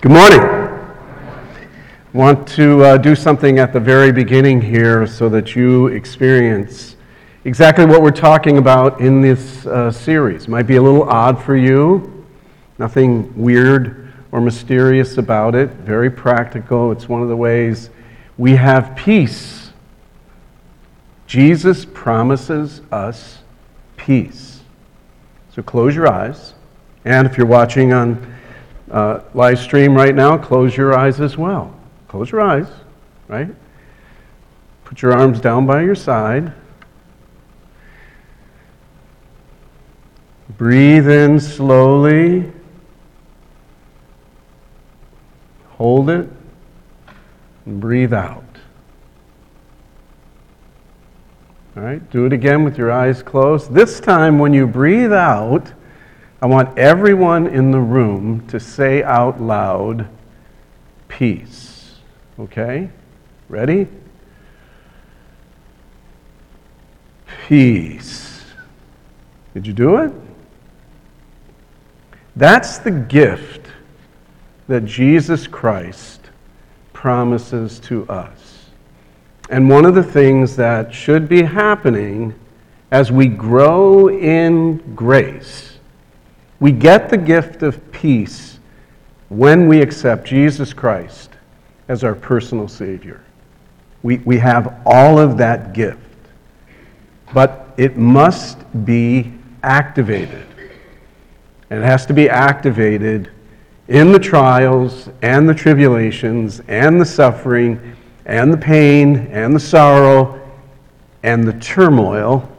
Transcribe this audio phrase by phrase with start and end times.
[0.00, 0.38] Good morning.
[0.40, 1.42] I
[2.12, 6.94] want to uh, do something at the very beginning here so that you experience
[7.44, 10.46] exactly what we're talking about in this uh, series.
[10.46, 12.24] Might be a little odd for you,
[12.78, 16.92] nothing weird or mysterious about it, very practical.
[16.92, 17.90] It's one of the ways
[18.36, 19.72] we have peace.
[21.26, 23.38] Jesus promises us
[23.96, 24.60] peace.
[25.52, 26.54] So close your eyes.
[27.04, 28.37] And if you're watching on
[28.90, 31.74] uh, live stream right now, close your eyes as well.
[32.08, 32.66] Close your eyes,
[33.28, 33.48] right?
[34.84, 36.52] Put your arms down by your side.
[40.56, 42.50] Breathe in slowly.
[45.70, 46.28] Hold it.
[47.66, 48.44] And breathe out.
[51.76, 53.72] All right, do it again with your eyes closed.
[53.72, 55.72] This time, when you breathe out,
[56.40, 60.08] I want everyone in the room to say out loud,
[61.08, 61.96] peace.
[62.38, 62.90] Okay?
[63.48, 63.88] Ready?
[67.46, 68.44] Peace.
[69.54, 70.12] Did you do it?
[72.36, 73.66] That's the gift
[74.68, 76.20] that Jesus Christ
[76.92, 78.66] promises to us.
[79.50, 82.34] And one of the things that should be happening
[82.90, 85.77] as we grow in grace,
[86.60, 88.58] we get the gift of peace
[89.28, 91.30] when we accept Jesus Christ
[91.88, 93.22] as our personal Savior.
[94.02, 95.98] We, we have all of that gift,
[97.32, 100.46] but it must be activated.
[101.70, 103.30] And it has to be activated
[103.88, 110.40] in the trials and the tribulations and the suffering and the pain and the sorrow
[111.22, 112.50] and the turmoil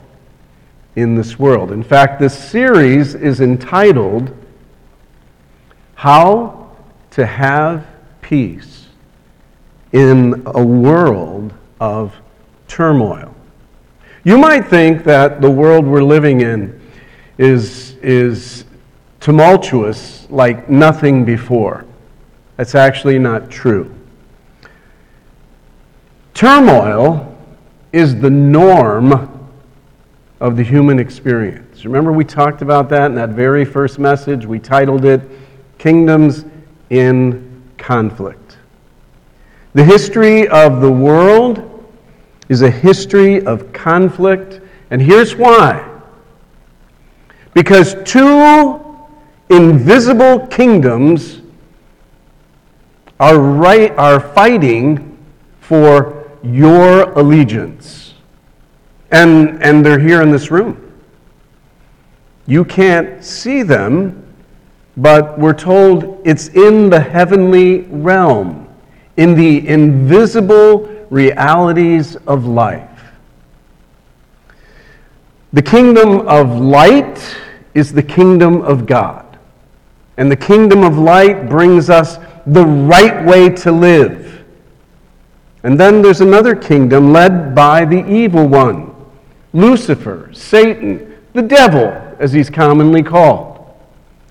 [0.95, 1.71] in this world.
[1.71, 4.35] In fact, this series is entitled
[5.95, 6.75] How
[7.11, 7.85] to Have
[8.21, 8.87] Peace
[9.91, 12.15] in a World of
[12.67, 13.33] Turmoil.
[14.23, 16.79] You might think that the world we're living in
[17.37, 18.65] is, is
[19.19, 21.85] tumultuous like nothing before.
[22.57, 23.95] That's actually not true.
[26.33, 27.37] Turmoil
[27.91, 29.38] is the norm
[30.39, 31.85] of the human experience.
[31.85, 34.45] Remember, we talked about that in that very first message?
[34.45, 35.21] We titled it
[35.77, 36.45] Kingdoms
[36.89, 38.57] in Conflict.
[39.73, 41.65] The history of the world
[42.47, 45.85] is a history of conflict, and here's why.
[47.53, 48.79] Because two
[49.49, 51.41] invisible kingdoms
[53.19, 55.17] are, right, are fighting
[55.59, 58.08] for your allegiance.
[59.11, 60.89] And, and they're here in this room.
[62.49, 64.25] You can't see them,
[64.97, 68.67] but we're told it's in the heavenly realm,
[69.17, 72.89] in the invisible realities of life.
[75.53, 77.35] The kingdom of light
[77.73, 79.25] is the kingdom of God.
[80.17, 84.43] And the kingdom of light brings us the right way to live.
[85.63, 88.88] And then there's another kingdom led by the evil one
[89.53, 91.87] Lucifer, Satan, the devil,
[92.19, 93.65] as he's commonly called.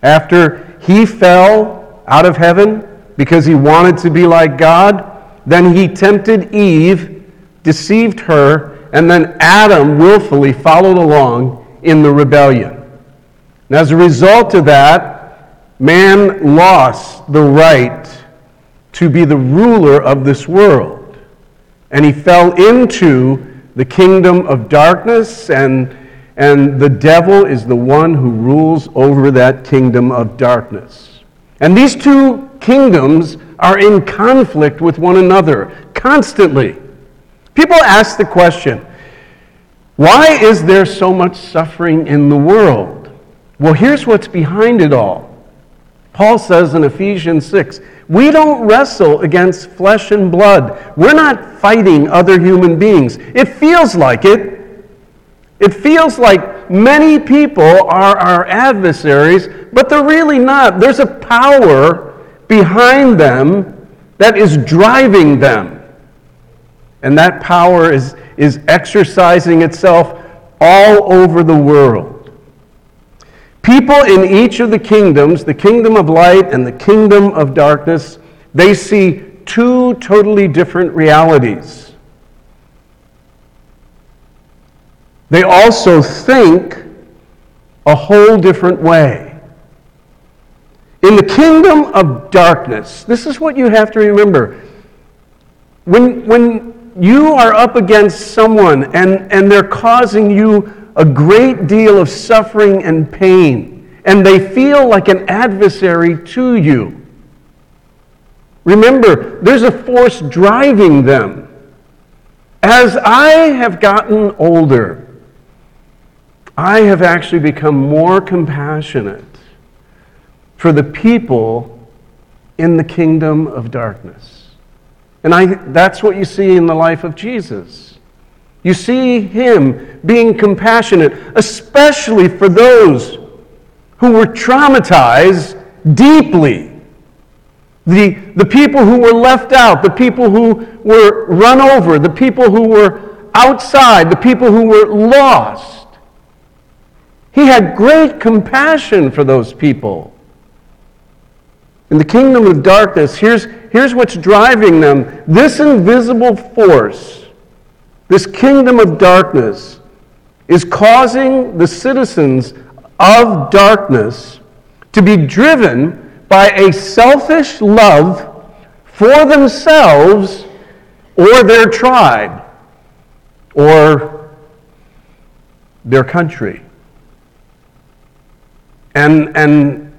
[0.03, 2.87] After he fell out of heaven
[3.17, 7.25] because he wanted to be like God, then he tempted Eve,
[7.63, 12.71] deceived her, and then Adam willfully followed along in the rebellion.
[13.69, 18.09] And as a result of that, man lost the right
[18.93, 21.17] to be the ruler of this world.
[21.91, 23.48] And he fell into
[23.79, 25.97] the kingdom of darkness, and,
[26.37, 31.21] and the devil is the one who rules over that kingdom of darkness.
[31.61, 36.75] And these two kingdoms are in conflict with one another constantly.
[37.55, 38.85] People ask the question
[39.95, 43.09] why is there so much suffering in the world?
[43.61, 45.33] Well, here's what's behind it all
[46.13, 47.79] Paul says in Ephesians 6
[48.09, 50.95] we don't wrestle against flesh and blood.
[50.97, 53.17] We're not fighting other human beings.
[53.17, 54.59] It feels like it.
[55.61, 60.81] It feels like many people are our adversaries, but they're really not.
[60.81, 63.87] There's a power behind them
[64.19, 65.83] that is driving them.
[67.03, 70.19] And that power is, is exercising itself
[70.61, 72.18] all over the world.
[73.63, 78.19] People in each of the kingdoms, the kingdom of light and the kingdom of darkness,
[78.55, 81.93] they see two totally different realities.
[85.31, 86.79] They also think
[87.87, 89.39] a whole different way.
[91.03, 94.61] In the kingdom of darkness, this is what you have to remember.
[95.85, 101.99] When, when you are up against someone and, and they're causing you a great deal
[101.99, 107.07] of suffering and pain, and they feel like an adversary to you,
[108.65, 111.45] remember, there's a force driving them.
[112.65, 115.07] As I have gotten older,
[116.57, 119.25] I have actually become more compassionate
[120.57, 121.89] for the people
[122.59, 124.51] in the kingdom of darkness.
[125.23, 127.88] And I, that's what you see in the life of Jesus.
[128.69, 133.17] You see him being compassionate, especially for those
[133.97, 135.59] who were traumatized
[135.95, 136.79] deeply.
[137.87, 142.51] The, the people who were left out, the people who were run over, the people
[142.51, 145.89] who were outside, the people who were lost.
[147.33, 150.13] He had great compassion for those people.
[151.89, 157.28] In the kingdom of darkness, here's, here's what's driving them this invisible force,
[158.09, 159.81] this kingdom of darkness,
[160.49, 162.55] is causing the citizens
[162.99, 164.41] of darkness
[164.93, 168.47] to be driven by a selfish love
[168.85, 170.47] for themselves
[171.17, 172.43] or their tribe
[173.55, 174.31] or
[175.85, 176.63] their country.
[178.95, 179.93] And, and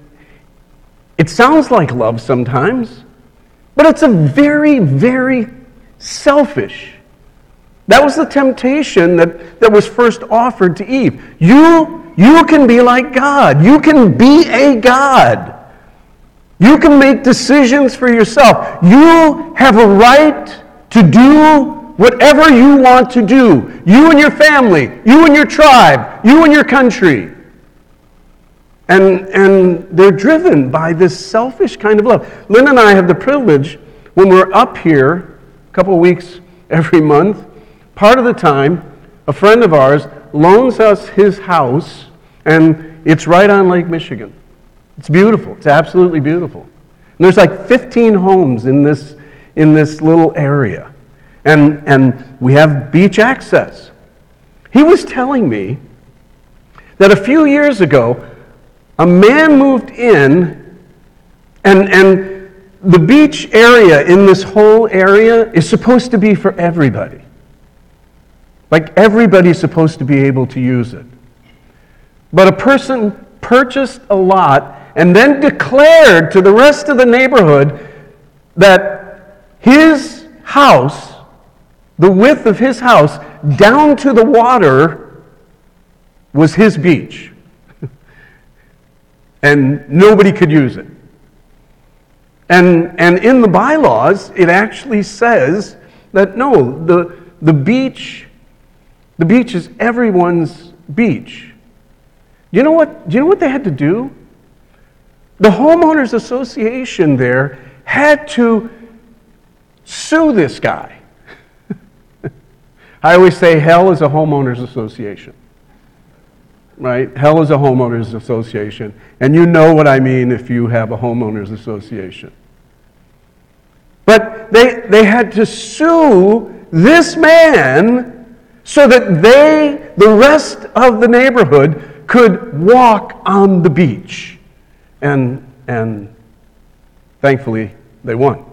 [1.18, 3.04] it sounds like love sometimes,
[3.76, 5.48] but it's a very, very
[6.00, 6.99] selfish.
[7.90, 11.36] That was the temptation that, that was first offered to Eve.
[11.40, 13.66] You, you can be like God.
[13.66, 15.56] You can be a God.
[16.60, 18.78] You can make decisions for yourself.
[18.84, 23.82] You have a right to do whatever you want to do.
[23.88, 27.34] You and your family, you and your tribe, you and your country.
[28.88, 32.46] And, and they're driven by this selfish kind of love.
[32.50, 33.80] Lynn and I have the privilege,
[34.14, 36.40] when we're up here, a couple of weeks
[36.70, 37.49] every month,
[38.00, 38.82] part of the time,
[39.28, 42.06] a friend of ours loans us his house,
[42.46, 44.34] and it's right on Lake Michigan.
[44.98, 45.58] It's beautiful.
[45.58, 46.62] It's absolutely beautiful.
[46.62, 49.18] And there's like 15 homes in this,
[49.58, 50.94] in this little area.
[51.44, 53.92] And, and we have beach access.
[54.72, 55.78] He was telling me
[57.00, 58.26] that a few years ago,
[58.98, 60.80] a man moved in,
[61.66, 62.50] and, and
[62.82, 67.26] the beach area in this whole area is supposed to be for everybody.
[68.72, 71.06] Like everybody's supposed to be able to use it.
[72.32, 77.88] But a person purchased a lot and then declared to the rest of the neighborhood
[78.56, 81.14] that his house,
[81.98, 83.18] the width of his house,
[83.58, 85.24] down to the water,
[86.34, 87.32] was his beach
[89.42, 90.86] and nobody could use it.
[92.50, 95.78] And, and in the bylaws, it actually says
[96.14, 98.28] that no, the, the beach,
[99.20, 101.54] the beach is everyone's beach.
[102.50, 103.08] You know what?
[103.08, 104.10] Do you know what they had to do?
[105.38, 108.72] The homeowners association there had to
[109.86, 111.00] sue this guy.
[113.04, 115.36] I always say hell is a homeowners association
[116.80, 117.16] right?
[117.16, 118.94] Hell is a homeowners association.
[119.20, 122.32] And you know what I mean if you have a homeowners association.
[124.06, 128.19] But they, they had to sue this man
[128.70, 134.38] so that they, the rest of the neighborhood, could walk on the beach.
[135.02, 136.14] And, and
[137.20, 137.72] thankfully,
[138.04, 138.46] they won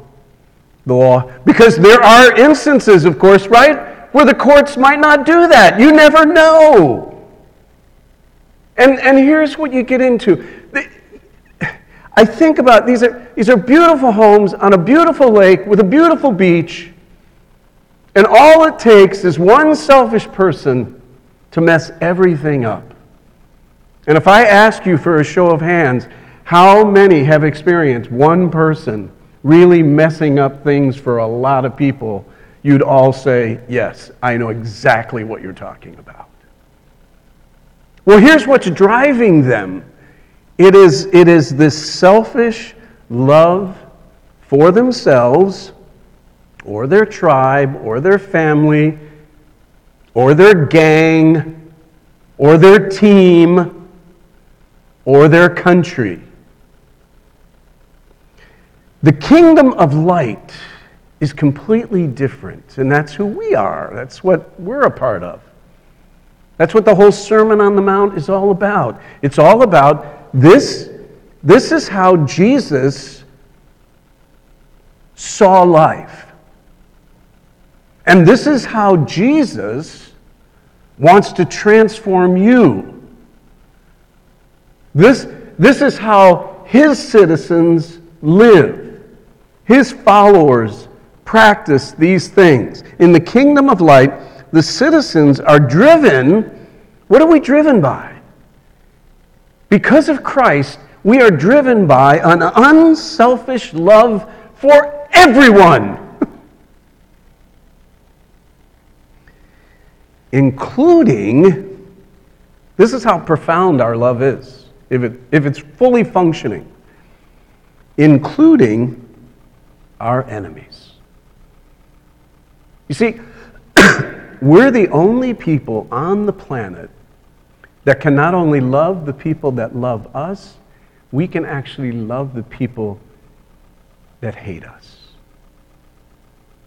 [0.87, 1.31] the law.
[1.45, 5.79] Because there are instances, of course, right, where the courts might not do that.
[5.79, 7.29] You never know.
[8.79, 10.65] And, and here's what you get into.
[12.15, 15.85] I think about these are, these are beautiful homes on a beautiful lake with a
[15.85, 16.91] beautiful beach,
[18.17, 21.01] and all it takes is one selfish person
[21.51, 22.95] to mess everything up.
[24.07, 26.09] And if I ask you for a show of hands,
[26.45, 32.25] how many have experienced one person really messing up things for a lot of people?
[32.63, 36.31] You'd all say, Yes, I know exactly what you're talking about.
[38.07, 39.85] Well, here's what's driving them
[40.57, 42.75] it is, it is this selfish
[43.11, 43.77] love
[44.41, 45.73] for themselves
[46.67, 48.99] or their tribe or their family
[50.15, 51.73] or their gang
[52.39, 53.89] or their team
[55.05, 56.21] or their country.
[59.03, 60.53] The kingdom of light
[61.21, 63.91] is completely different, and that's who we are.
[63.95, 65.41] That's what we're a part of.
[66.57, 69.01] That's what the whole Sermon on the Mount is all about.
[69.23, 70.91] It's all about this,
[71.43, 73.25] This is how Jesus
[75.15, 76.26] saw life.
[78.07, 80.13] And this is how Jesus
[80.99, 82.93] wants to transform you.
[84.95, 85.27] This,
[85.59, 89.05] this is how his citizens live.
[89.65, 90.89] His followers
[91.25, 92.83] practice these things.
[92.99, 94.13] In the kingdom of light,
[94.53, 96.67] the citizens are driven.
[97.09, 98.17] What are we driven by?
[99.69, 106.06] Because of Christ, we are driven by an unselfish love for everyone,
[110.33, 111.95] including,
[112.77, 116.71] this is how profound our love is, if, it, if it's fully functioning,
[117.97, 119.03] including
[120.01, 120.93] our enemies.
[122.89, 123.21] You see,
[124.41, 126.91] we're the only people on the planet
[127.85, 130.57] that can not only love the people that love us,
[131.13, 132.99] we can actually love the people
[134.21, 134.97] that hate us,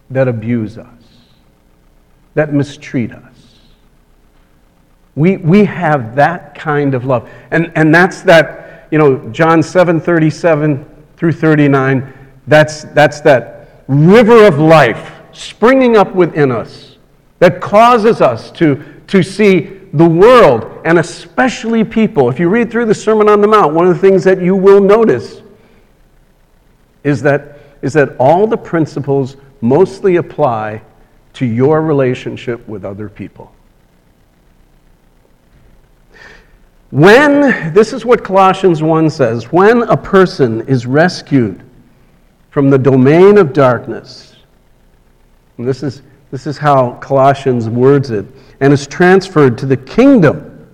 [0.10, 1.04] that abuse us,
[2.36, 3.38] that mistreat us.
[5.20, 7.30] We, we have that kind of love.
[7.52, 10.86] And, and that's that, you know, John 7 37
[11.18, 12.14] through 39,
[12.48, 16.96] that's, that's that river of life springing up within us
[17.40, 22.30] that causes us to, to see the world, and especially people.
[22.30, 24.56] If you read through the Sermon on the Mount, one of the things that you
[24.56, 25.42] will notice
[27.04, 30.82] is that, is that all the principles mostly apply
[31.34, 33.54] to your relationship with other people.
[36.91, 41.63] When, this is what Colossians 1 says, when a person is rescued
[42.50, 44.38] from the domain of darkness,
[45.58, 48.25] this is, this is how Colossians words it,
[48.60, 50.67] and is transferred to the kingdom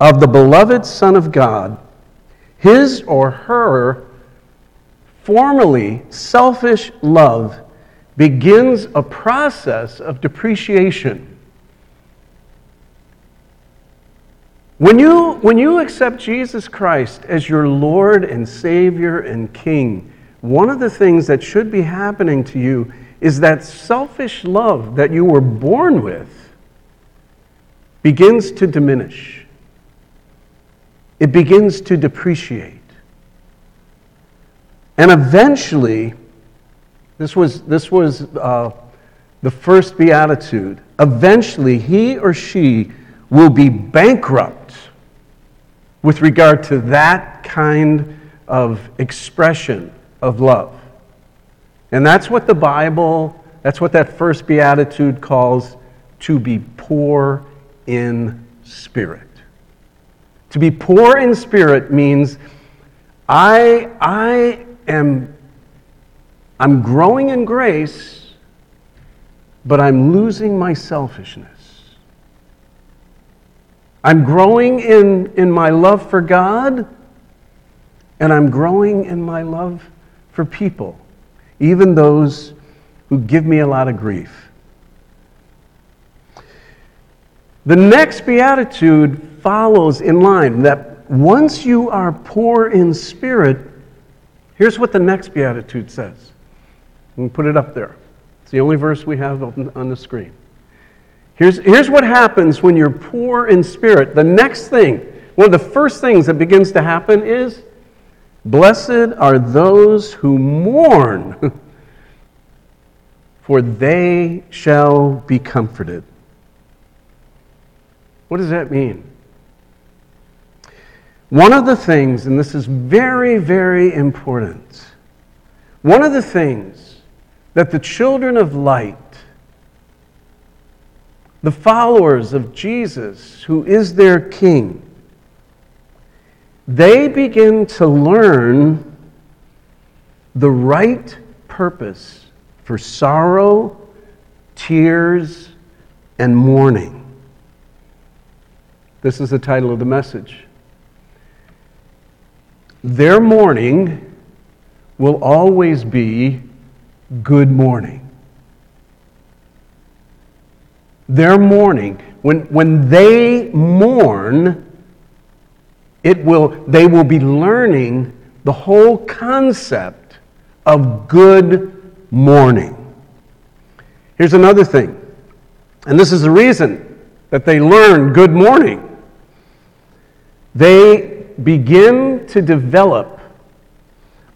[0.00, 1.78] of the beloved Son of God,
[2.58, 4.06] his or her
[5.22, 7.60] formerly selfish love
[8.16, 11.37] begins a process of depreciation.
[14.78, 20.70] When you, when you accept Jesus Christ as your Lord and Savior and King, one
[20.70, 25.24] of the things that should be happening to you is that selfish love that you
[25.24, 26.52] were born with
[28.02, 29.44] begins to diminish.
[31.18, 32.74] It begins to depreciate.
[34.96, 36.14] And eventually,
[37.18, 38.70] this was, this was uh,
[39.42, 40.80] the first beatitude.
[41.00, 42.92] Eventually, he or she
[43.28, 44.57] will be bankrupt
[46.08, 50.74] with regard to that kind of expression of love.
[51.92, 55.76] And that's what the Bible, that's what that first beatitude calls
[56.20, 57.44] to be poor
[57.86, 59.28] in spirit.
[60.48, 62.38] To be poor in spirit means
[63.28, 65.36] I, I am
[66.58, 68.32] I'm growing in grace,
[69.66, 71.57] but I'm losing my selfishness.
[74.08, 76.88] I'm growing in, in my love for God,
[78.20, 79.86] and I'm growing in my love
[80.32, 80.98] for people,
[81.60, 82.54] even those
[83.10, 84.48] who give me a lot of grief.
[87.66, 93.58] The next beatitude follows in line that once you are poor in spirit,
[94.54, 96.32] here's what the next beatitude says.
[97.16, 97.94] We put it up there.
[98.40, 99.42] It's the only verse we have
[99.76, 100.32] on the screen.
[101.38, 104.14] Here's, here's what happens when you're poor in spirit.
[104.14, 104.98] The next thing,
[105.36, 107.62] one of the first things that begins to happen is
[108.44, 111.60] Blessed are those who mourn,
[113.42, 116.02] for they shall be comforted.
[118.28, 119.04] What does that mean?
[121.28, 124.86] One of the things, and this is very, very important,
[125.82, 127.02] one of the things
[127.52, 128.96] that the children of light,
[131.42, 134.82] the followers of Jesus, who is their king,
[136.66, 138.96] they begin to learn
[140.34, 141.16] the right
[141.46, 142.26] purpose
[142.64, 143.88] for sorrow,
[144.54, 145.50] tears,
[146.18, 147.04] and mourning.
[149.00, 150.44] This is the title of the message.
[152.82, 154.14] Their mourning
[154.98, 156.42] will always be
[157.22, 158.07] good mourning.
[161.08, 164.64] Their mourning, when, when they mourn,
[166.02, 168.12] it will, they will be learning
[168.44, 170.18] the whole concept
[170.66, 172.74] of good mourning.
[174.16, 175.00] Here's another thing,
[175.86, 176.98] and this is the reason
[177.30, 178.88] that they learn good mourning
[180.58, 183.20] they begin to develop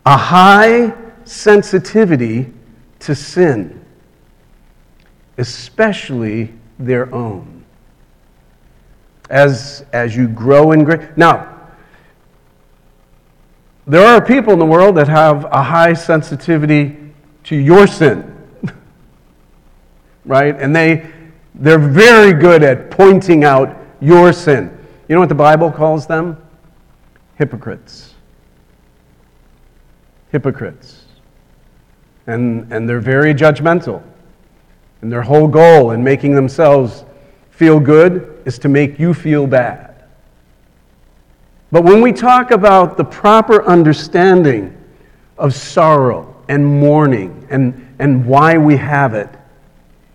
[0.06, 2.52] a high sensitivity
[3.00, 3.84] to sin,
[5.36, 6.52] especially
[6.86, 7.64] their own.
[9.30, 11.06] As, as you grow in grace.
[11.16, 11.48] Now,
[13.86, 16.96] there are people in the world that have a high sensitivity
[17.44, 18.28] to your sin.
[20.24, 20.54] right?
[20.56, 21.10] And they,
[21.54, 24.76] they're very good at pointing out your sin.
[25.08, 26.36] You know what the Bible calls them?
[27.36, 28.14] Hypocrites.
[30.30, 31.04] Hypocrites.
[32.26, 34.02] And, and they're very judgmental.
[35.02, 37.04] And their whole goal in making themselves
[37.50, 40.04] feel good is to make you feel bad.
[41.70, 44.76] But when we talk about the proper understanding
[45.38, 49.28] of sorrow and mourning and, and why we have it,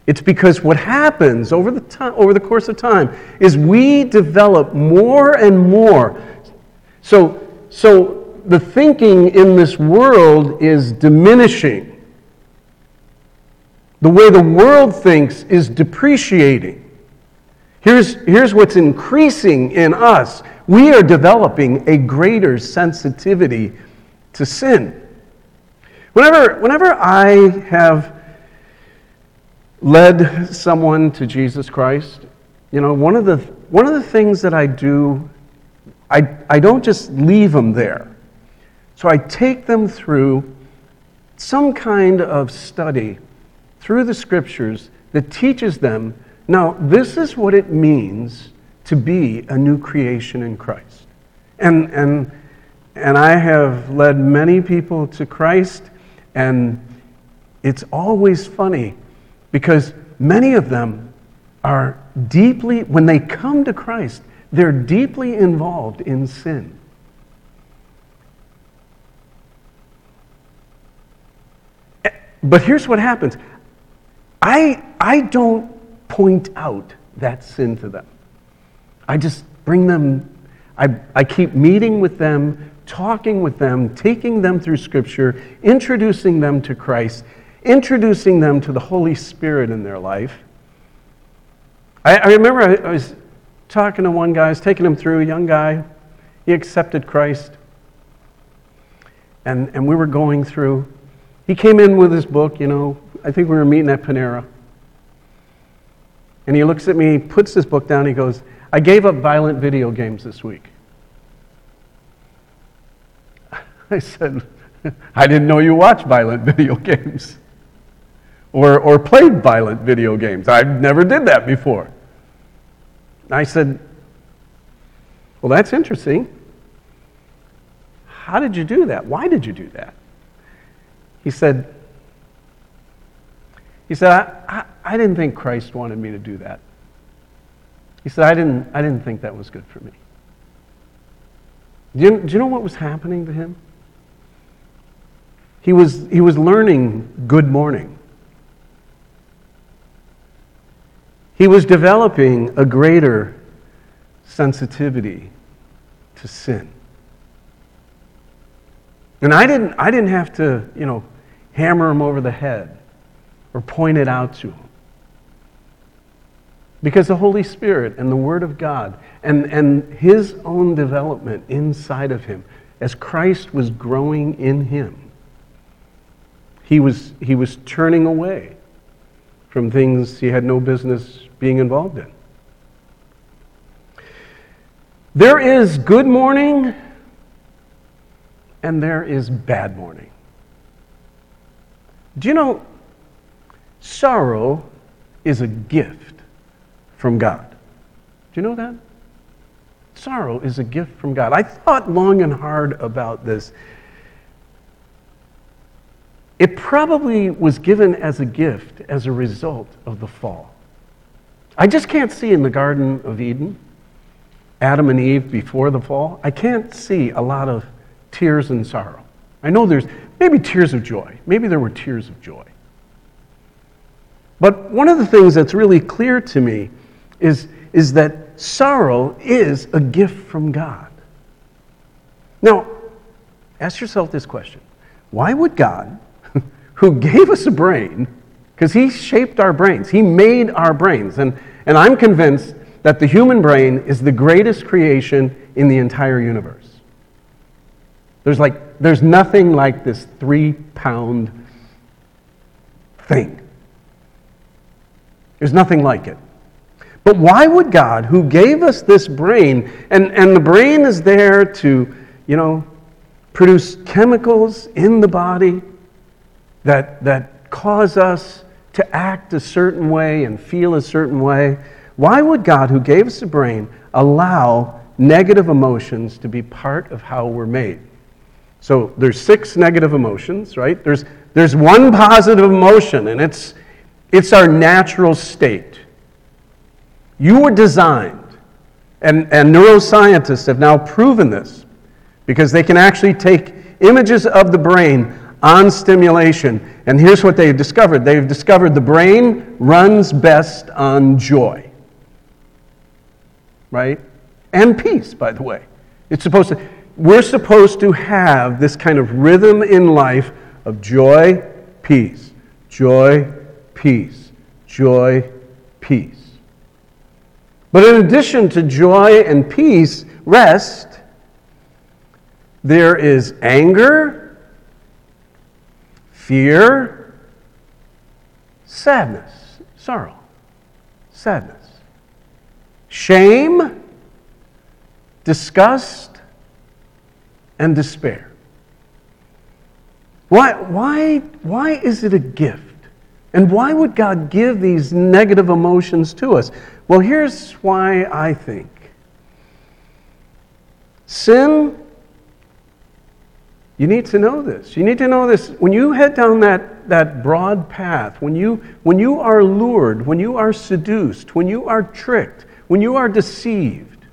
[0.06, 4.74] it's because what happens over the, time, over the course of time is we develop
[4.74, 6.22] more and more.
[7.01, 11.97] So, so the thinking in this world is diminishing.
[14.01, 16.84] The way the world thinks is depreciating.
[17.82, 23.72] Here's, here's what's increasing in us we are developing a greater sensitivity
[24.34, 25.08] to sin.
[26.12, 28.13] Whenever, whenever I have
[29.82, 32.25] led someone to Jesus Christ,
[32.72, 33.38] you know, one of the,
[33.70, 35.30] one of the things that I do,
[36.10, 38.13] I, I don't just leave them there.
[38.96, 40.54] So I take them through
[41.38, 43.20] some kind of study
[43.88, 46.13] through the scriptures that teaches them
[46.50, 48.50] now, this is what it means
[48.84, 51.08] to be a new creation in Christ.
[51.60, 52.29] And, and,
[52.96, 55.84] and I have led many people to Christ,
[56.36, 56.86] and
[57.63, 58.94] it's always funny
[59.53, 61.13] because many of them
[61.63, 66.77] are deeply, when they come to Christ, they're deeply involved in sin.
[72.44, 73.38] But here's what happens
[74.48, 75.69] I, I don't
[76.08, 78.08] point out that sin to them.
[79.06, 84.58] I just bring them, I, I keep meeting with them, talking with them, taking them
[84.58, 87.26] through Scripture, introducing them to Christ,
[87.63, 90.39] introducing them to the Holy Spirit in their life.
[92.06, 93.15] I, I remember I, I was
[93.67, 95.84] talking to one guy, I was taking him through, a young guy.
[96.45, 97.52] He accepted Christ.
[99.43, 100.88] And, and we were going through.
[101.48, 102.98] He came in with his book, you know.
[103.28, 104.46] I think we were meeting at Panera.
[106.48, 109.60] And he looks at me, puts his book down, he goes, I gave up violent
[109.60, 110.63] video games this week.
[113.92, 114.48] I said,
[115.13, 117.38] I didn't know you watched violent video games
[118.54, 120.48] or, or played violent video games.
[120.48, 121.92] I never did that before.
[123.30, 123.78] I said,
[125.42, 126.34] Well, that's interesting.
[128.06, 129.06] How did you do that?
[129.06, 129.94] Why did you do that?
[131.26, 131.74] He said,
[133.88, 136.60] he said, I, I, I, didn't think Christ wanted me to do that.
[138.04, 139.91] He said, I didn't, I didn't think that was good for me.
[141.95, 143.56] Do you, do you know what was happening to him?
[145.62, 147.97] He was, he was learning good mourning.
[151.36, 153.39] He was developing a greater
[154.26, 155.30] sensitivity
[156.15, 156.69] to sin.
[159.21, 161.04] And I didn't, I didn't have to, you know,
[161.54, 162.77] hammer him over the head
[163.58, 164.70] or point it out to him.
[166.84, 172.12] Because the Holy Spirit and the Word of God and, and his own development inside
[172.12, 172.46] of him,
[172.80, 175.10] as Christ was growing in him,
[176.65, 178.56] he was, he was turning away
[179.50, 182.12] from things he had no business being involved in.
[185.15, 186.76] There is good mourning
[188.62, 190.12] and there is bad mourning.
[192.20, 192.63] Do you know
[193.88, 194.63] Sorrow
[195.23, 196.15] is a gift
[196.97, 197.50] from God.
[197.50, 197.56] Do
[198.36, 198.76] you know that?
[199.95, 201.32] Sorrow is a gift from God.
[201.32, 203.54] I thought long and hard about this.
[206.38, 210.54] It probably was given as a gift as a result of the fall.
[211.58, 213.58] I just can't see in the Garden of Eden,
[214.60, 217.65] Adam and Eve before the fall, I can't see a lot of
[218.12, 219.04] tears and sorrow.
[219.41, 219.88] I know there's
[220.19, 221.17] maybe tears of joy.
[221.26, 222.43] Maybe there were tears of joy.
[224.39, 226.69] But one of the things that's really clear to me
[227.19, 230.91] is, is that sorrow is a gift from God.
[232.41, 232.67] Now,
[233.60, 234.62] ask yourself this question
[235.12, 236.00] Why would God,
[236.76, 238.08] who gave us a brain,
[238.56, 243.08] because He shaped our brains, He made our brains, and, and I'm convinced that the
[243.08, 246.80] human brain is the greatest creation in the entire universe.
[248.23, 251.32] There's like, there's nothing like this three pound
[253.00, 253.47] thing.
[255.39, 256.17] There's nothing like it.
[257.04, 261.45] But why would God, who gave us this brain, and, and the brain is there
[261.45, 261.95] to,
[262.28, 262.65] you know,
[263.32, 265.62] produce chemicals in the body
[266.63, 271.58] that, that cause us to act a certain way and feel a certain way,
[271.95, 277.02] why would God, who gave us the brain, allow negative emotions to be part of
[277.02, 277.80] how we're made?
[278.60, 280.84] So there's six negative emotions, right?
[280.84, 283.54] There's, there's one positive emotion, and it's,
[284.12, 285.80] it's our natural state.
[287.20, 288.38] You were designed,
[289.02, 291.65] and, and neuroscientists have now proven this
[292.26, 296.82] because they can actually take images of the brain on stimulation.
[296.86, 301.70] And here's what they've discovered they've discovered the brain runs best on joy.
[303.72, 304.00] Right?
[304.54, 305.65] And peace, by the way.
[306.10, 310.32] It's supposed to, we're supposed to have this kind of rhythm in life
[310.65, 311.43] of joy,
[311.84, 312.32] peace,
[312.70, 313.32] joy,
[313.78, 314.32] peace,
[314.66, 315.30] joy,
[315.80, 316.32] peace.
[317.72, 321.00] But in addition to joy and peace, rest,
[322.63, 324.38] there is anger,
[326.12, 327.13] fear,
[328.66, 330.18] sadness, sorrow,
[331.12, 331.66] sadness,
[332.90, 333.84] shame,
[335.24, 336.22] disgust,
[337.60, 338.32] and despair.
[340.30, 342.66] Why, why, why is it a gift?
[343.38, 346.50] And why would God give these negative emotions to us?
[346.88, 348.67] Well, here's why I think
[351.06, 351.78] sin,
[353.78, 354.76] you need to know this.
[354.76, 355.50] You need to know this.
[355.50, 360.17] When you head down that, that broad path, when you, when you are lured, when
[360.17, 364.04] you are seduced, when you are tricked, when you are deceived,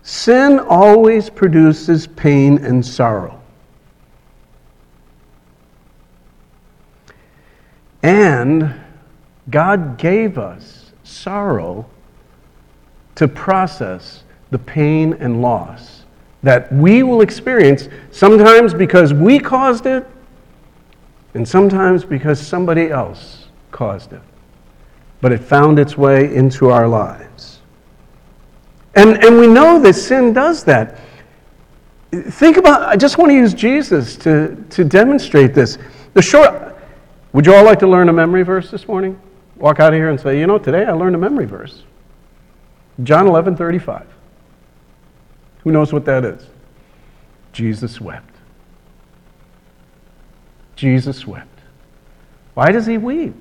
[0.00, 3.41] sin always produces pain and sorrow.
[8.02, 8.80] And
[9.50, 11.86] God gave us sorrow
[13.14, 16.02] to process the pain and loss
[16.42, 20.06] that we will experience, sometimes because we caused it,
[21.34, 24.20] and sometimes because somebody else caused it.
[25.20, 27.60] But it found its way into our lives.
[28.94, 30.98] And, and we know that sin does that.
[32.10, 35.78] Think about, I just want to use Jesus to, to demonstrate this.
[36.12, 36.71] The short,
[37.32, 39.20] would you all like to learn a memory verse this morning?
[39.56, 41.82] Walk out of here and say, you know, today I learned a memory verse.
[43.02, 44.06] John 11 35.
[45.64, 46.46] Who knows what that is?
[47.52, 48.34] Jesus wept.
[50.76, 51.48] Jesus wept.
[52.54, 53.40] Why does he weep?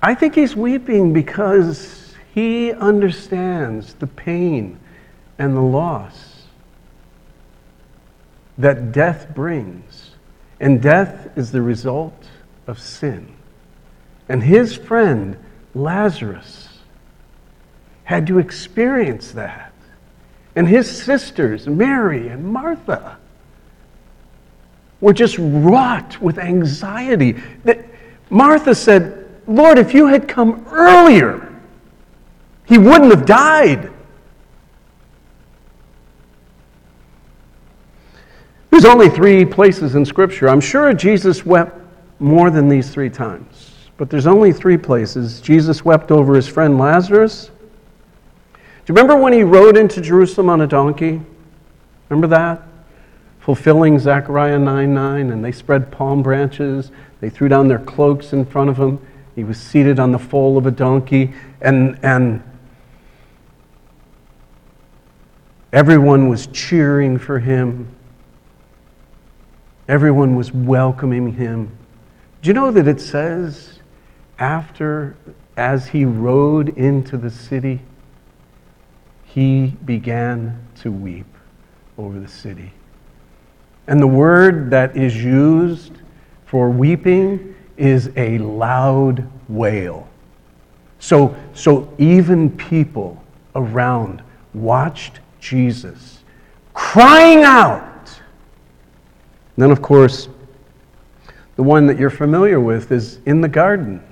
[0.00, 4.78] I think he's weeping because he understands the pain
[5.38, 6.44] and the loss
[8.58, 10.11] that death brings
[10.62, 12.28] and death is the result
[12.68, 13.34] of sin.
[14.28, 15.36] And his friend,
[15.74, 16.68] Lazarus,
[18.04, 19.72] had to experience that.
[20.54, 23.18] And his sisters, Mary and Martha,
[25.00, 27.32] were just wrought with anxiety.
[27.64, 27.84] That
[28.30, 31.52] Martha said, Lord, if you had come earlier,
[32.66, 33.91] he wouldn't have died.
[38.72, 40.48] There's only three places in Scripture.
[40.48, 41.78] I'm sure Jesus wept
[42.18, 45.42] more than these three times, but there's only three places.
[45.42, 47.50] Jesus wept over his friend Lazarus.
[48.54, 51.20] Do you remember when he rode into Jerusalem on a donkey?
[52.08, 52.62] Remember that?
[53.40, 56.90] Fulfilling Zechariah 9 9, and they spread palm branches.
[57.20, 58.98] They threw down their cloaks in front of him.
[59.34, 62.42] He was seated on the foal of a donkey, and, and
[65.74, 67.94] everyone was cheering for him.
[69.92, 71.70] Everyone was welcoming him.
[72.40, 73.80] Do you know that it says,
[74.38, 75.14] after,
[75.58, 77.78] as he rode into the city,
[79.22, 81.26] he began to weep
[81.98, 82.72] over the city.
[83.86, 85.92] And the word that is used
[86.46, 90.08] for weeping is a loud wail.
[91.00, 93.22] So, so even people
[93.54, 94.22] around
[94.54, 96.20] watched Jesus
[96.72, 97.91] crying out
[99.56, 100.28] and then, of course,
[101.56, 104.02] the one that you're familiar with is in the garden.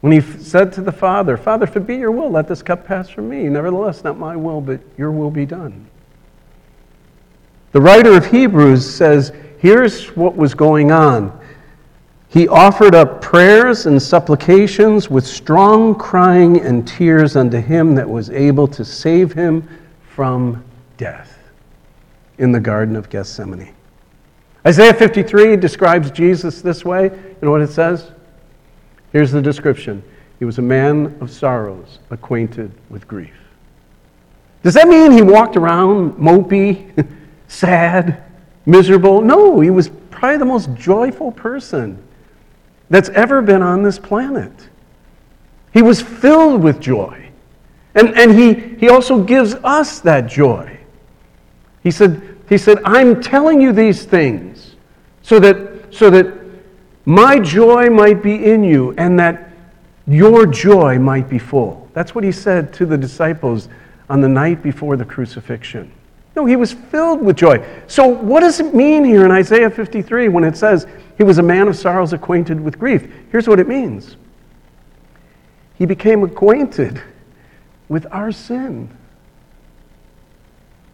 [0.00, 2.86] When he said to the Father, Father, if it be your will, let this cup
[2.86, 3.48] pass from me.
[3.48, 5.86] Nevertheless, not my will, but your will be done.
[7.72, 11.38] The writer of Hebrews says, here's what was going on.
[12.28, 18.30] He offered up prayers and supplications with strong crying and tears unto him that was
[18.30, 19.68] able to save him
[20.08, 20.64] from
[20.96, 21.36] death.
[22.38, 23.74] in the Garden of Gethsemane.
[24.66, 27.04] Isaiah 53 describes Jesus this way.
[27.04, 28.10] You know what it says?
[29.12, 30.02] Here's the description
[30.38, 33.34] He was a man of sorrows, acquainted with grief.
[34.62, 37.06] Does that mean he walked around mopey,
[37.48, 38.22] sad,
[38.66, 39.22] miserable?
[39.22, 42.02] No, he was probably the most joyful person
[42.90, 44.52] that's ever been on this planet.
[45.72, 47.30] He was filled with joy.
[47.94, 50.78] And, and he, he also gives us that joy.
[51.82, 54.74] He said, he said, I'm telling you these things
[55.22, 56.34] so that, so that
[57.06, 59.52] my joy might be in you and that
[60.08, 61.88] your joy might be full.
[61.94, 63.68] That's what he said to the disciples
[64.08, 65.92] on the night before the crucifixion.
[66.34, 67.64] No, he was filled with joy.
[67.86, 71.42] So, what does it mean here in Isaiah 53 when it says he was a
[71.42, 73.12] man of sorrows acquainted with grief?
[73.30, 74.16] Here's what it means
[75.78, 77.00] He became acquainted
[77.88, 78.96] with our sin.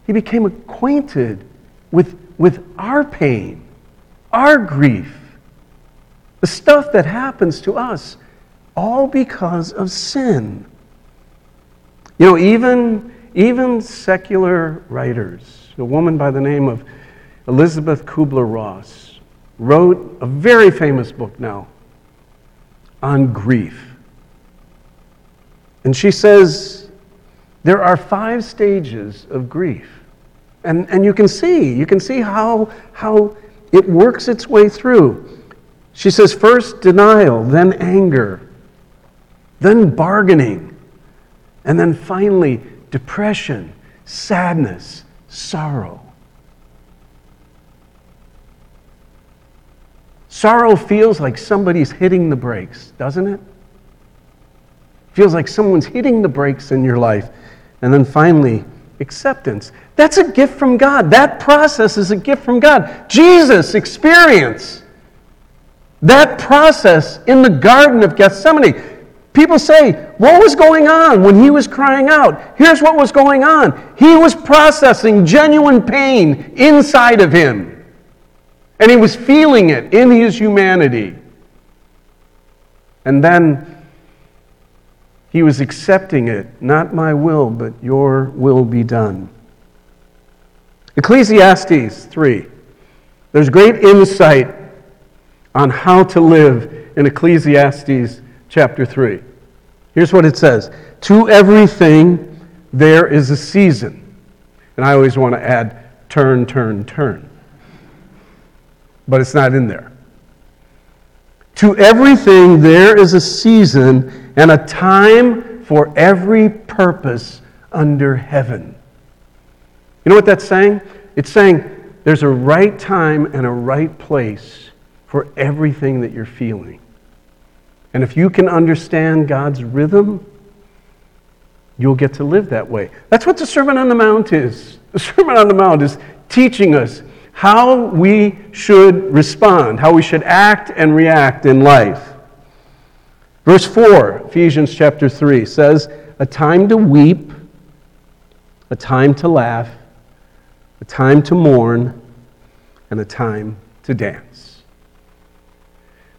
[0.05, 1.46] He became acquainted
[1.91, 3.65] with, with our pain,
[4.31, 5.13] our grief,
[6.41, 8.17] the stuff that happens to us,
[8.75, 10.65] all because of sin.
[12.19, 16.83] You know, even, even secular writers, a woman by the name of
[17.47, 19.19] Elizabeth Kubler Ross,
[19.59, 21.67] wrote a very famous book now
[23.01, 23.87] on grief.
[25.83, 26.89] And she says
[27.63, 29.89] there are five stages of grief.
[30.67, 33.37] And, and you can see, you can see how, how
[33.71, 35.39] it works its way through.
[35.93, 38.49] She says first denial, then anger,
[39.61, 40.77] then bargaining,
[41.63, 42.59] and then finally
[42.91, 43.71] depression,
[44.03, 46.01] sadness, sorrow.
[50.27, 53.39] Sorrow feels like somebody's hitting the brakes, doesn't it?
[55.13, 57.29] Feels like someone's hitting the brakes in your life.
[57.81, 58.65] And then finally,
[58.99, 59.71] acceptance.
[59.95, 61.11] That's a gift from God.
[61.11, 63.09] That process is a gift from God.
[63.09, 64.83] Jesus' experience,
[66.01, 68.81] that process in the Garden of Gethsemane.
[69.33, 72.57] People say, What was going on when he was crying out?
[72.57, 73.95] Here's what was going on.
[73.97, 77.85] He was processing genuine pain inside of him.
[78.79, 81.15] And he was feeling it in his humanity.
[83.05, 83.76] And then
[85.29, 86.47] he was accepting it.
[86.61, 89.29] Not my will, but your will be done.
[90.95, 92.45] Ecclesiastes 3.
[93.31, 94.55] There's great insight
[95.53, 99.21] on how to live in Ecclesiastes chapter 3.
[99.93, 102.39] Here's what it says To everything
[102.73, 104.03] there is a season.
[104.77, 107.27] And I always want to add turn, turn, turn.
[109.07, 109.91] But it's not in there.
[111.55, 117.41] To everything there is a season and a time for every purpose
[117.73, 118.73] under heaven.
[120.05, 120.79] You know what that's saying?
[121.17, 121.69] It's saying
[122.05, 124.69] there's a right time and a right place
[125.07, 126.79] for everything that you're feeling.
[127.93, 130.25] And if you can understand God's rhythm,
[131.77, 132.91] you'll get to live that way.
[133.09, 134.77] That's what the Sermon on the Mount is.
[134.91, 135.97] The Sermon on the Mount is
[136.29, 142.13] teaching us how we should respond, how we should act and react in life.
[143.47, 145.87] Verse 4, Ephesians chapter 3 says,
[146.19, 147.31] A time to weep,
[148.71, 149.69] a time to laugh,
[150.81, 152.01] a time to mourn,
[152.91, 154.63] and a time to dance.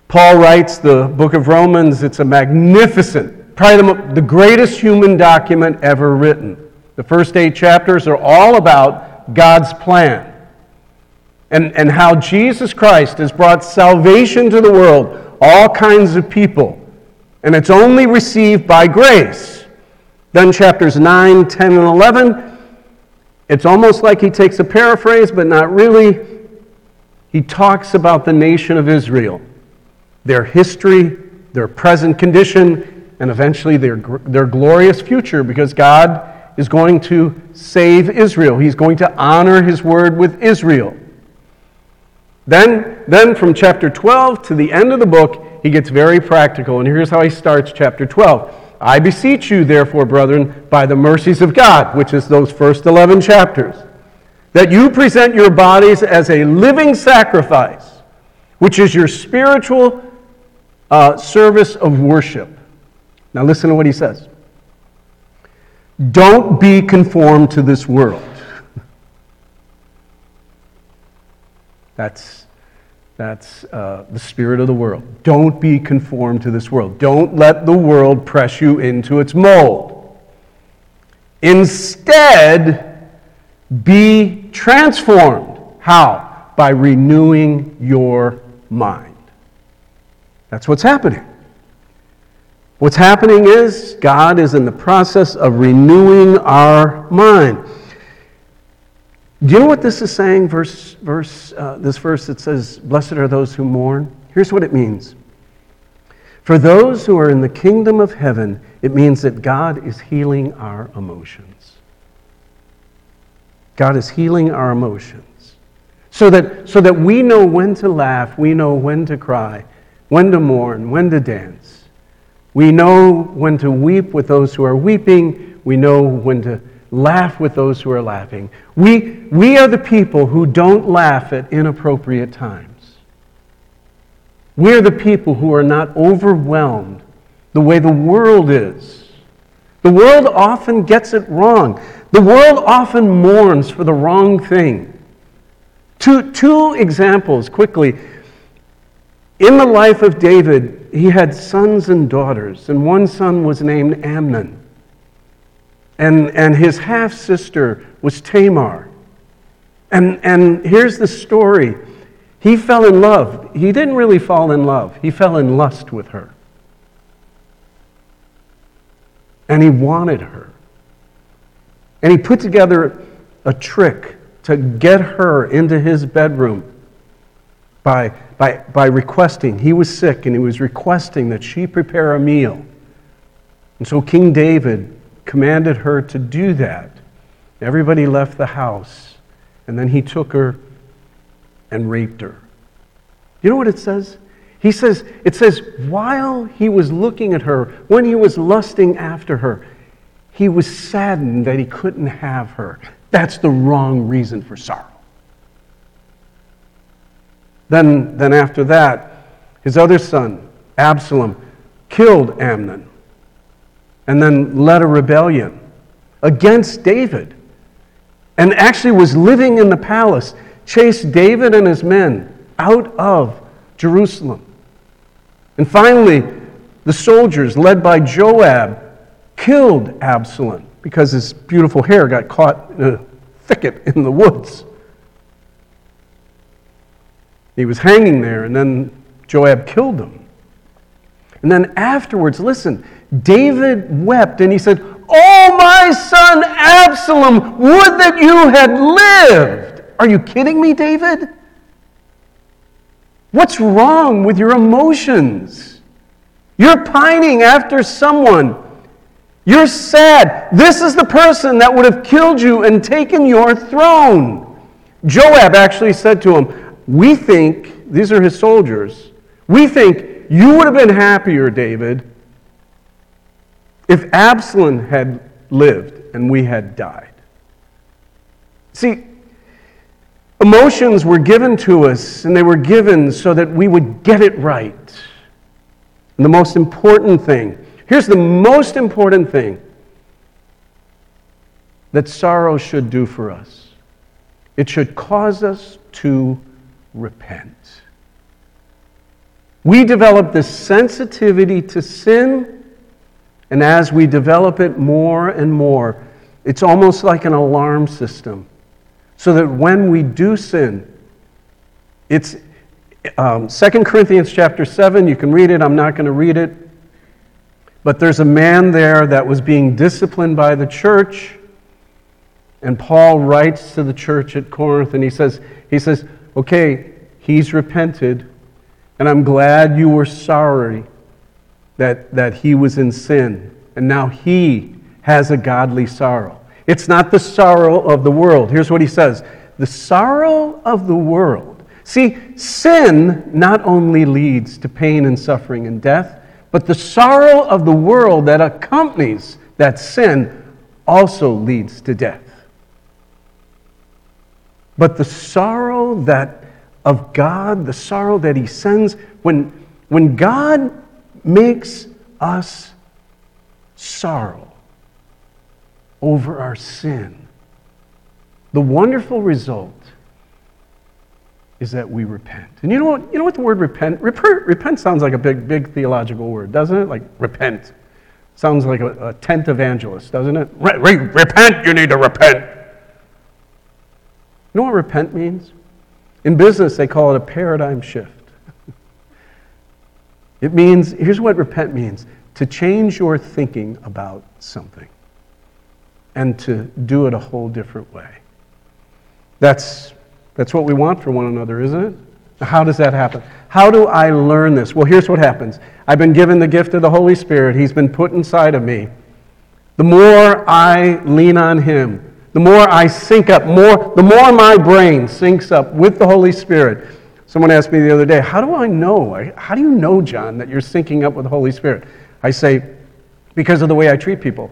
[0.09, 6.17] Paul writes the book of Romans, it's a magnificent, probably the, greatest human document ever
[6.17, 6.57] written.
[6.97, 10.35] The first eight chapters are all about God's plan
[11.51, 16.87] and, and how Jesus Christ has brought salvation to the world, all kinds of people
[17.43, 19.65] and it's only received by grace.
[20.33, 22.59] Then chapters 9, 10, and 11,
[23.49, 26.27] it's almost like he takes a paraphrase, but not really.
[27.31, 29.41] He talks about the nation of Israel,
[30.25, 31.17] their history,
[31.53, 38.11] their present condition, and eventually their, their glorious future because God is going to save
[38.11, 38.59] Israel.
[38.59, 40.97] He's going to honor his word with Israel.
[42.49, 46.79] Then, then from chapter 12 to the end of the book, he gets very practical.
[46.79, 48.55] And here's how he starts chapter 12.
[48.81, 53.21] I beseech you, therefore, brethren, by the mercies of God, which is those first 11
[53.21, 53.77] chapters,
[54.55, 57.99] that you present your bodies as a living sacrifice,
[58.61, 60.03] which is your spiritual
[60.91, 62.49] uh, service of worship.
[63.35, 64.27] Now, listen to what he says.
[66.13, 68.23] Don't be conformed to this world.
[71.99, 72.47] That's
[73.17, 75.03] that's uh, the spirit of the world.
[75.25, 77.01] Don't be conformed to this world.
[77.01, 80.17] Don't let the world press you into its mold.
[81.43, 83.11] Instead,
[83.83, 85.59] be transformed.
[85.81, 86.53] How?
[86.57, 89.17] By renewing your mind.
[90.49, 91.27] That's what's happening.
[92.79, 97.69] What's happening is God is in the process of renewing our mind.
[99.45, 100.49] Do you know what this is saying?
[100.49, 104.15] Verse, verse, uh, this verse that says, Blessed are those who mourn.
[104.35, 105.15] Here's what it means
[106.43, 110.53] For those who are in the kingdom of heaven, it means that God is healing
[110.55, 111.77] our emotions.
[113.77, 115.55] God is healing our emotions.
[116.11, 119.65] So that, so that we know when to laugh, we know when to cry,
[120.09, 121.85] when to mourn, when to dance.
[122.55, 127.39] We know when to weep with those who are weeping, we know when to laugh
[127.39, 128.51] with those who are laughing.
[128.77, 132.97] We, we are the people who don't laugh at inappropriate times.
[134.57, 137.03] We're the people who are not overwhelmed
[137.53, 139.05] the way the world is.
[139.83, 141.81] The world often gets it wrong.
[142.11, 144.93] The world often mourns for the wrong thing.
[145.99, 147.97] Two, two examples quickly.
[149.39, 154.05] In the life of David, he had sons and daughters, and one son was named
[154.05, 154.59] Amnon
[155.99, 158.89] and, and his half sister was Tamar.
[159.91, 161.75] And, and here's the story
[162.41, 163.51] he fell in love.
[163.55, 166.33] He didn't really fall in love, he fell in lust with her.
[169.49, 170.53] And he wanted her.
[172.03, 173.05] And he put together
[173.45, 176.63] a trick to get her into his bedroom
[177.83, 179.59] by, by, by requesting.
[179.59, 182.65] He was sick and he was requesting that she prepare a meal.
[183.79, 184.98] And so King David
[185.29, 186.91] commanded her to do that.
[187.61, 189.19] Everybody left the house,
[189.67, 190.57] and then he took her
[191.71, 192.41] and raped her.
[193.43, 194.17] You know what it says?
[194.59, 199.37] He says, it says, while he was looking at her, when he was lusting after
[199.37, 199.67] her,
[200.33, 202.81] he was saddened that he couldn't have her.
[203.11, 204.87] That's the wrong reason for sorrow.
[207.69, 209.27] Then, then after that,
[209.63, 211.37] his other son, Absalom,
[211.91, 212.88] killed Amnon
[214.09, 215.61] and then led a rebellion
[216.23, 217.35] against David
[218.39, 223.41] and actually was living in the palace, chased David and his men out of
[223.77, 224.45] Jerusalem.
[225.59, 226.25] And finally,
[226.85, 228.83] the soldiers, led by Joab,
[229.37, 233.05] killed Absalom because his beautiful hair got caught in a
[233.43, 234.65] thicket in the woods.
[237.57, 238.91] He was hanging there, and then
[239.27, 240.27] Joab killed him.
[241.43, 242.85] And then afterwards, listen,
[243.23, 249.83] David wept and he said, Oh, my son Absalom, would that you had lived.
[249.99, 251.29] Are you kidding me, David?
[253.31, 255.81] What's wrong with your emotions?
[256.59, 258.57] You're pining after someone.
[259.45, 260.49] You're sad.
[260.53, 264.61] This is the person that would have killed you and taken your throne.
[265.07, 269.13] Joab actually said to him, We think, these are his soldiers,
[269.47, 272.11] we think you would have been happier, David,
[273.89, 275.21] if Absalom had
[275.51, 277.13] lived and we had died.
[278.75, 279.05] See,
[280.41, 284.39] emotions were given to us, and they were given so that we would get it
[284.39, 284.75] right.
[286.17, 289.61] And the most important thing here's the most important thing
[291.93, 293.69] that sorrow should do for us
[294.57, 296.39] it should cause us to
[296.93, 297.83] repent.
[299.63, 302.58] We develop this sensitivity to sin
[303.51, 306.05] and as we develop it more and more,
[306.45, 308.47] it's almost like an alarm system.
[309.17, 310.87] So that when we do sin,
[312.09, 312.37] it's
[313.17, 316.55] um, 2 Corinthians chapter 7, you can read it, I'm not going to read it.
[317.85, 321.37] But there's a man there that was being disciplined by the church.
[322.61, 326.05] And Paul writes to the church at Corinth and he says, he says,
[326.37, 328.29] okay, he's repented,
[328.99, 330.85] and I'm glad you were sorry
[331.79, 336.39] that, that he was in sin, and now he has a godly sorrow.
[336.67, 338.51] It's not the sorrow of the world.
[338.51, 339.25] Here's what he says
[339.57, 341.65] The sorrow of the world.
[341.85, 346.21] See, sin not only leads to pain and suffering and death,
[346.51, 350.45] but the sorrow of the world that accompanies that sin
[350.87, 352.21] also leads to death.
[354.77, 356.45] But the sorrow that
[356.85, 359.53] of God, the sorrow that He sends, when,
[359.89, 360.71] when God
[361.25, 361.87] makes
[362.21, 362.73] us
[363.77, 364.53] sorrow
[366.03, 367.29] over our sin.
[368.53, 369.75] The wonderful result
[371.61, 372.51] is that we repent.
[372.63, 373.13] And you know what?
[373.13, 374.01] You know what the word repent?
[374.01, 376.89] Repent, repent sounds like a big, big theological word, doesn't it?
[376.89, 377.73] Like repent.
[378.37, 380.49] Sounds like a, a tent evangelist, doesn't it?
[380.55, 382.45] Re- re- repent, you need to repent.
[384.55, 385.53] You know what repent means?
[386.25, 388.18] In business, they call it a paradigm shift.
[390.41, 394.89] It means, here's what repent means to change your thinking about something
[396.15, 398.09] and to do it a whole different way.
[399.41, 399.93] That's,
[400.35, 401.95] that's what we want for one another, isn't it?
[402.45, 403.23] How does that happen?
[403.49, 404.75] How do I learn this?
[404.75, 407.89] Well, here's what happens I've been given the gift of the Holy Spirit, He's been
[407.89, 408.89] put inside of me.
[409.77, 414.57] The more I lean on Him, the more I sync up, more, the more my
[414.57, 416.98] brain syncs up with the Holy Spirit.
[417.29, 419.31] Someone asked me the other day, How do I know?
[419.37, 421.85] How do you know, John, that you're syncing up with the Holy Spirit?
[422.23, 422.75] I say,
[423.35, 424.51] Because of the way I treat people,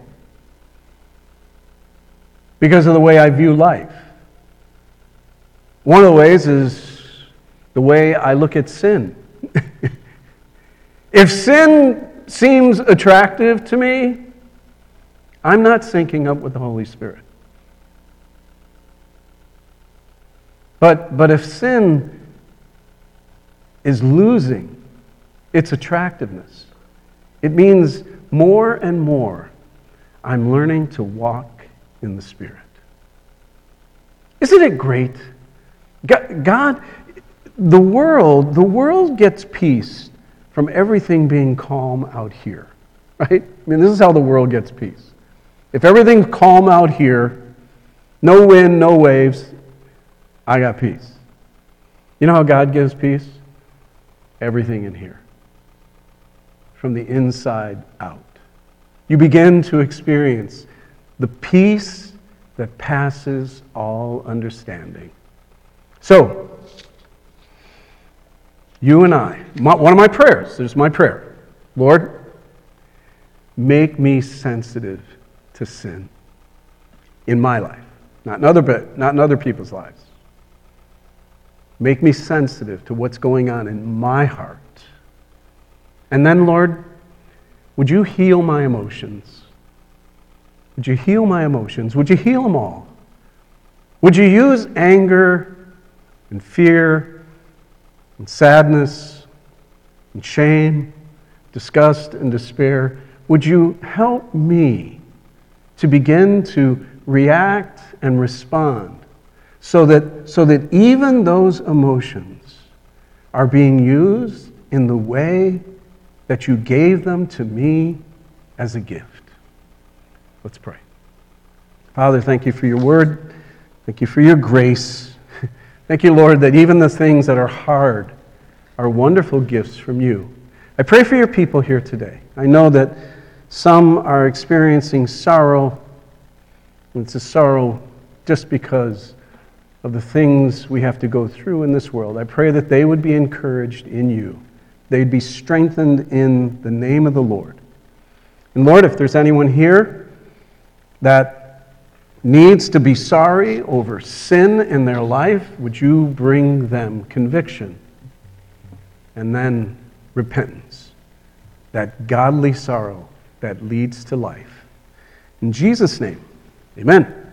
[2.59, 3.91] because of the way I view life.
[5.85, 7.01] One of the ways is
[7.73, 9.15] the way I look at sin.
[11.11, 14.23] if sin seems attractive to me,
[15.43, 17.23] I'm not syncing up with the Holy Spirit.
[20.79, 22.16] But, but if sin
[23.83, 24.81] is losing
[25.53, 26.65] its attractiveness,
[27.41, 29.49] it means more and more
[30.23, 31.65] I'm learning to walk
[32.01, 32.57] in the Spirit.
[34.41, 35.15] Isn't it great?
[36.05, 36.83] God,
[37.57, 40.09] the world, the world gets peace
[40.51, 42.67] from everything being calm out here,
[43.19, 43.41] right?
[43.41, 45.11] I mean, this is how the world gets peace.
[45.73, 47.43] If everything's calm out here,
[48.21, 49.51] no wind, no waves,
[50.45, 51.13] I got peace.
[52.19, 53.27] You know how God gives peace?
[54.41, 55.19] Everything in here.
[56.75, 58.23] From the inside out.
[59.07, 60.67] You begin to experience
[61.19, 62.13] the peace
[62.57, 65.11] that passes all understanding.
[66.01, 66.49] So,
[68.81, 71.35] you and I, one of my prayers, there's my prayer
[71.75, 72.33] Lord,
[73.55, 75.01] make me sensitive
[75.53, 76.09] to sin
[77.27, 77.83] in my life,
[78.25, 80.06] not in other, not in other people's lives.
[81.79, 84.57] Make me sensitive to what's going on in my heart.
[86.09, 86.83] And then, Lord,
[87.75, 89.43] would you heal my emotions?
[90.75, 91.95] Would you heal my emotions?
[91.95, 92.87] Would you heal them all?
[94.01, 95.75] Would you use anger
[96.29, 97.25] and fear
[98.17, 99.27] and sadness
[100.13, 100.93] and shame,
[101.51, 102.99] disgust and despair?
[103.27, 105.01] Would you help me
[105.77, 109.05] to begin to react and respond
[109.61, 112.59] so that, so that even those emotions
[113.33, 115.61] are being used in the way
[116.27, 117.97] that you gave them to me
[118.57, 119.23] as a gift.
[120.43, 120.77] Let's pray.
[121.93, 123.33] Father, thank you for your word.
[123.85, 125.13] Thank you for your grace.
[125.87, 128.11] Thank you, Lord, that even the things that are hard
[128.77, 130.29] are wonderful gifts from you.
[130.77, 132.19] I pray for your people here today.
[132.35, 132.95] I know that
[133.49, 135.81] some are experiencing sorrow.
[136.93, 137.81] It's a sorrow
[138.25, 139.15] just because
[139.83, 142.17] of the things we have to go through in this world.
[142.17, 144.39] I pray that they would be encouraged in you.
[144.89, 147.57] They'd be strengthened in the name of the Lord.
[148.55, 150.11] And Lord, if there's anyone here
[151.01, 151.73] that
[152.23, 157.77] needs to be sorry over sin in their life, would you bring them conviction
[159.15, 159.77] and then
[160.13, 160.91] repentance,
[161.71, 163.07] that godly sorrow
[163.39, 164.65] that leads to life.
[165.41, 166.19] In Jesus' name,
[166.77, 167.26] amen.